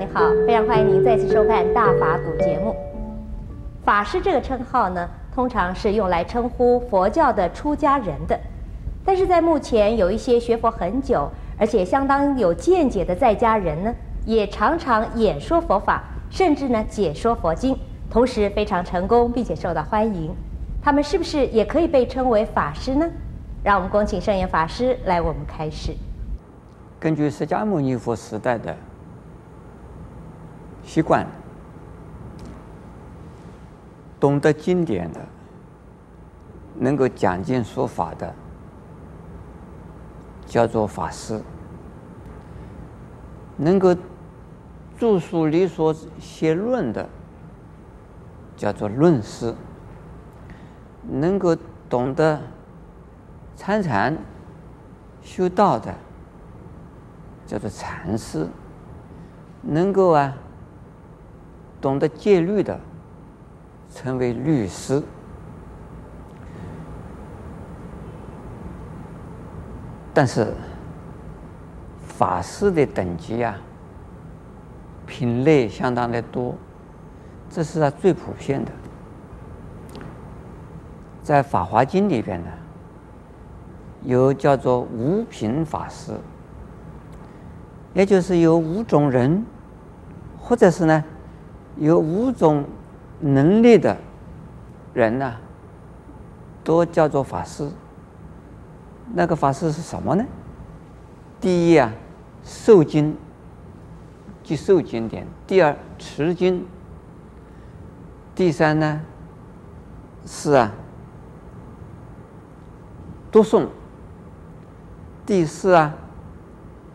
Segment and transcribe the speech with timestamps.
[0.00, 2.74] 你好，非常欢迎您再次收看《大法古》节目。
[3.84, 8.40] 法师这个称号呢，通常是用来称呼佛教的出家人的。
[9.04, 11.28] 但是在目前，有一些学佛很久，
[11.58, 13.94] 而且相当有见解的在家人呢，
[14.24, 17.76] 也常常演说佛法，甚至呢解说佛经，
[18.08, 20.34] 同时非常成功，并且受到欢迎。
[20.82, 23.06] 他们是不是也可以被称为法师呢？
[23.62, 25.92] 让我们恭请圣严法师来我们开始。
[26.98, 28.74] 根据释迦牟尼佛时代的
[30.90, 31.24] 习惯，
[34.18, 35.20] 懂得经典的、
[36.74, 38.34] 能够讲经说法的，
[40.46, 41.40] 叫做法师；
[43.56, 43.94] 能够
[44.98, 47.08] 著书立说写论的，
[48.56, 49.54] 叫做论师；
[51.08, 51.56] 能够
[51.88, 52.42] 懂得
[53.54, 54.18] 参禅
[55.22, 55.94] 修道的。
[57.46, 58.48] 叫做禅师，
[59.62, 60.36] 能够啊
[61.80, 62.78] 懂得戒律的，
[63.94, 65.02] 称为律师。
[70.12, 70.52] 但是
[72.00, 73.56] 法师的等级啊，
[75.06, 76.54] 品类相当的多，
[77.48, 78.70] 这是他最普遍的。
[81.22, 82.50] 在《法华经》里边呢，
[84.02, 86.12] 有叫做五品法师。
[87.92, 89.44] 也就是有五种人，
[90.38, 91.04] 或者是呢，
[91.80, 92.64] 有五种
[93.20, 93.96] 能力的
[94.94, 95.34] 人呢，
[96.62, 97.68] 都叫做法师。
[99.14, 100.24] 那个法师是什么呢？
[101.40, 101.90] 第一啊，
[102.44, 103.16] 受经，
[104.44, 106.60] 即受经典；第二，持经；
[108.34, 109.00] 第三呢，
[110.26, 110.70] 是啊，
[113.32, 113.66] 读诵；
[115.24, 115.94] 第四啊，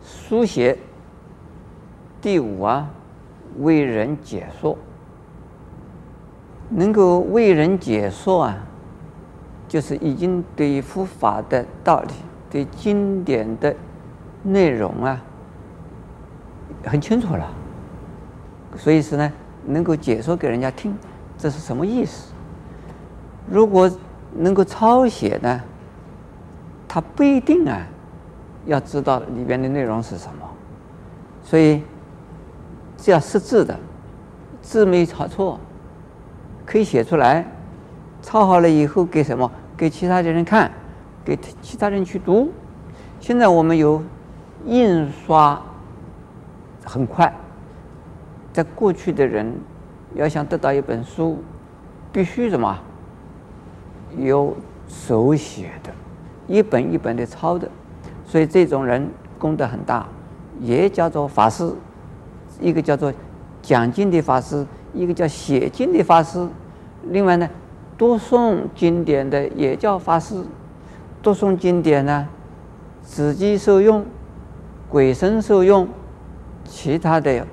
[0.02, 0.78] 书写。
[2.18, 2.90] 第五啊，
[3.60, 4.76] 为人解说，
[6.68, 8.56] 能够为人解说啊，
[9.66, 12.12] 就是已经对佛法的道理、
[12.50, 13.74] 对经典的
[14.42, 15.22] 内容啊，
[16.84, 17.48] 很清楚了。
[18.76, 19.32] 所以是呢，
[19.64, 20.94] 能够解说给人家听，
[21.38, 22.32] 这是什么意思？
[23.50, 23.90] 如果
[24.34, 25.60] 能够抄写呢，
[26.86, 27.86] 他不一定啊，
[28.66, 30.46] 要知道里边的内容是什么，
[31.42, 31.82] 所以。
[32.98, 33.78] 是要识字的，
[34.62, 35.60] 字没抄错，
[36.64, 37.46] 可以写出来，
[38.22, 39.50] 抄好了以后给什么？
[39.76, 40.70] 给其他的人看，
[41.24, 42.50] 给其他人去读。
[43.20, 44.02] 现在我们有
[44.64, 45.60] 印刷
[46.84, 47.32] 很快，
[48.52, 49.52] 在过去的人
[50.14, 51.38] 要想得到一本书，
[52.10, 52.78] 必须什么？
[54.18, 54.56] 有
[54.88, 55.92] 手写的，
[56.46, 57.68] 一本一本的抄的，
[58.24, 60.06] 所以这种人功德很大，
[60.60, 61.70] 也叫做法师。
[62.60, 63.12] 一个叫做
[63.62, 66.48] 讲经的法师，一个叫写经的法师，
[67.04, 67.48] 另外呢，
[67.98, 70.42] 读诵经典的也叫法师。
[71.22, 72.28] 读诵经典呢，
[73.02, 74.06] 自己受用，
[74.88, 75.88] 鬼神受用，
[76.64, 77.46] 其他的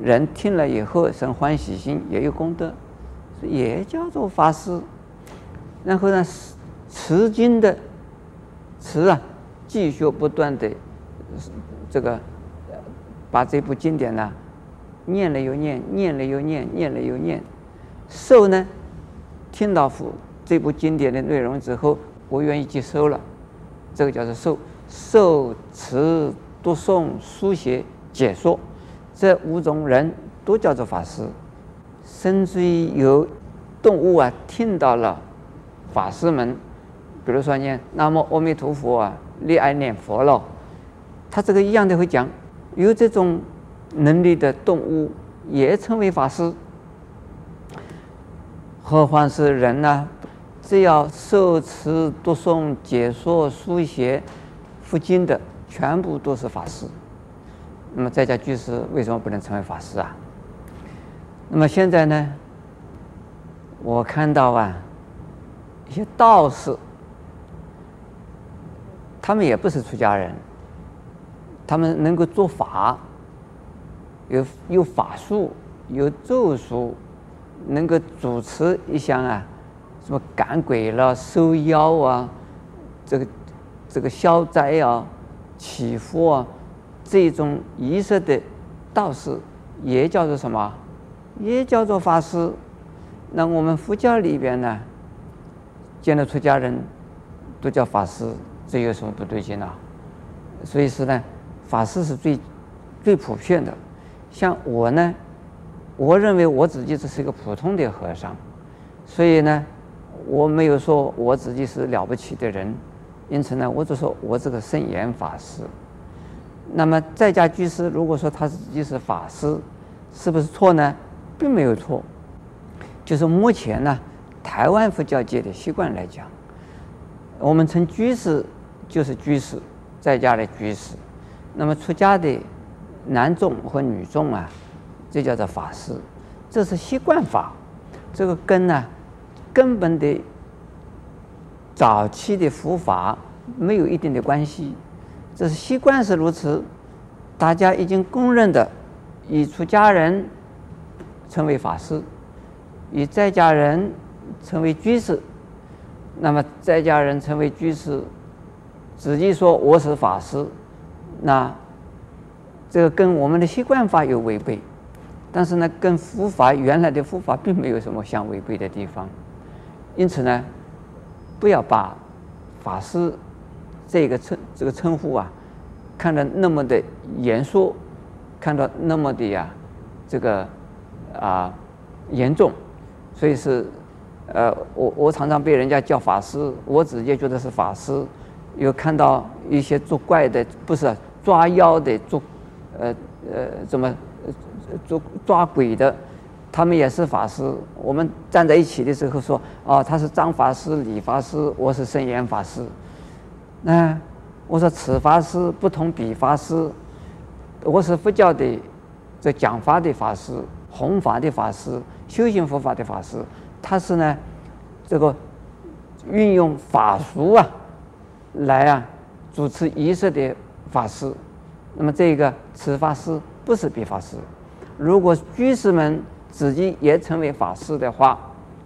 [0.00, 2.72] 人听了以后生欢喜心，也有功德，
[3.42, 4.80] 也叫做法师。
[5.84, 6.24] 然后呢，
[6.88, 7.76] 持经的
[8.80, 9.20] 持啊，
[9.66, 10.70] 继续不断的
[11.90, 12.18] 这个。
[13.30, 14.32] 把这部经典呢，
[15.06, 17.42] 念了又念，念了又念，念了又念。
[18.08, 18.66] 受呢，
[19.52, 20.12] 听到佛
[20.44, 23.20] 这部经典的内容之后，我愿意接收了，
[23.94, 24.58] 这个叫做受。
[24.88, 28.58] 受持读诵书写解说，
[29.14, 30.10] 这五种人
[30.46, 31.22] 都叫做法师。
[32.06, 33.28] 甚至于有
[33.82, 35.20] 动物啊，听到了
[35.92, 36.56] 法师们，
[37.26, 40.42] 比如说念南无阿弥陀佛啊，你爱念佛了，
[41.30, 42.26] 他这个一样的会讲。
[42.78, 43.40] 有这种
[43.96, 45.10] 能力的动物
[45.50, 46.54] 也称为法师，
[48.84, 50.08] 何况是人呢？
[50.62, 54.22] 只要受持、读诵、解说、书写
[54.80, 56.86] 佛经的，全部都是法师。
[57.96, 60.14] 那么在家居士为什么不能成为法师啊？
[61.48, 62.32] 那么现在呢？
[63.82, 64.76] 我看到啊，
[65.88, 66.76] 一些道士，
[69.20, 70.32] 他们也不是出家人。
[71.68, 72.98] 他们能够做法，
[74.30, 75.52] 有有法术，
[75.90, 76.94] 有咒术，
[77.66, 79.44] 能够主持一项啊，
[80.02, 82.26] 什么赶鬼了、收妖啊，
[83.04, 83.26] 这个
[83.86, 85.06] 这个消灾啊、
[85.58, 86.46] 祈福啊，
[87.04, 88.40] 这种仪式的
[88.94, 89.38] 道士
[89.84, 90.72] 也叫做什么？
[91.38, 92.50] 也叫做法师。
[93.30, 94.80] 那我们佛教里边呢，
[96.00, 96.82] 见了出家人
[97.60, 98.32] 都叫法师，
[98.66, 99.68] 这有什么不对劲呢？
[100.64, 101.22] 所以说呢。
[101.68, 102.40] 法师是最
[103.04, 103.72] 最普遍的，
[104.30, 105.14] 像我呢，
[105.96, 108.34] 我认为我自己只是一个普通的和尚，
[109.06, 109.64] 所以呢，
[110.26, 112.74] 我没有说我自己是了不起的人，
[113.28, 115.62] 因此呢，我就说我这个圣严法师。
[116.72, 119.58] 那么在家居士如果说他自己是法师，
[120.12, 120.94] 是不是错呢？
[121.38, 122.02] 并没有错，
[123.04, 123.98] 就是目前呢，
[124.42, 126.26] 台湾佛教界的习惯来讲，
[127.38, 128.44] 我们称居士
[128.88, 129.56] 就是居士，
[130.00, 130.96] 在家的居士，
[131.60, 132.40] 那么出家的
[133.04, 134.48] 男众和女众啊，
[135.10, 135.92] 这叫做法师，
[136.48, 137.52] 这是习惯法，
[138.14, 138.84] 这个根呢
[139.52, 140.20] 根本的
[141.74, 143.18] 早期的佛法
[143.56, 144.72] 没有一定的关系。
[145.34, 146.62] 这是习惯是如此，
[147.36, 148.70] 大家已经公认的，
[149.28, 150.28] 以出家人
[151.28, 152.00] 称为法师，
[152.92, 153.92] 以在家人
[154.44, 155.20] 称为居士。
[156.20, 158.00] 那么在家人称为居士，
[158.96, 160.46] 自己说我是法师，
[161.20, 161.52] 那
[162.70, 164.60] 这个跟我们的习惯法有违背，
[165.32, 169.08] 但是呢，跟佛法原来的佛法并没有什么相违背的地方。
[169.96, 170.44] 因此呢，
[171.40, 171.96] 不要把
[172.60, 173.12] 法师。
[173.90, 175.32] 这个称这个称呼啊，
[175.96, 176.78] 看得那么的
[177.16, 177.74] 严肃，
[178.38, 179.48] 看到那么的呀，
[180.06, 180.46] 这个
[181.18, 181.50] 啊
[182.10, 182.52] 严重，
[183.14, 183.66] 所以是
[184.26, 188.04] 呃，我我常常被人家叫法师，我直接觉得是法师。
[188.58, 190.94] 又看到一些作怪的，不是
[191.24, 192.22] 抓妖的，做
[192.78, 192.94] 呃
[193.32, 193.94] 呃怎么
[194.86, 195.94] 做抓鬼的，
[196.50, 197.54] 他们也是法师。
[197.76, 202.64] 我们站在一起的时候说，哦，他是张法师、李法师，我是圣严法师。
[203.62, 203.98] 那
[204.46, 206.70] 我说此法师不同彼法师，
[207.64, 208.58] 我是佛教的
[209.20, 210.32] 这讲法的法师、
[210.70, 213.18] 弘法的法师、修行佛法的法师，
[213.60, 214.16] 他是呢
[214.86, 215.14] 这个
[216.10, 217.46] 运用法术啊
[218.34, 218.86] 来啊
[219.34, 220.34] 主持仪式的
[220.70, 221.12] 法师。
[221.74, 224.16] 那么这个此法师不是彼法师。
[224.76, 228.18] 如果居士们自己也成为法师的话，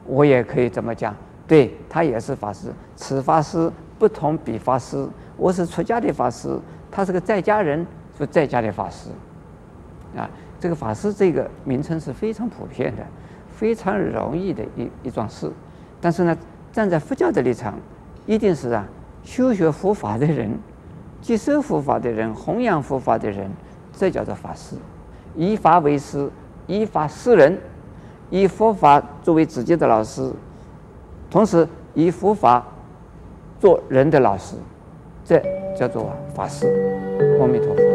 [0.07, 1.15] 我也可以这么讲，
[1.47, 2.69] 对他也是法师。
[2.97, 3.71] 此法师。
[3.99, 6.59] 不同彼法师，我是出家的法师，
[6.91, 7.87] 他是个在家人，
[8.19, 9.11] 是在家的法师，
[10.17, 10.29] 啊，
[10.59, 13.07] 这个法师这个名称是非常普遍的，
[13.53, 15.49] 非常容易的一一桩事。
[16.01, 16.37] 但是呢，
[16.73, 17.79] 站在佛教的立场，
[18.27, 18.85] 一定是啊，
[19.23, 20.51] 修学佛法的人，
[21.23, 23.51] 接受佛法的人，弘扬佛法的人，
[23.97, 24.77] 这叫做法师。
[25.35, 26.29] 以法为师，
[26.67, 27.59] 以法示人，
[28.29, 30.31] 以佛法作为自己的老师，
[31.31, 32.67] 同时以佛法。
[33.61, 34.57] 做人的老师，
[35.25, 35.41] 这
[35.79, 36.67] 叫做法师。
[37.41, 37.92] 阿弥陀佛。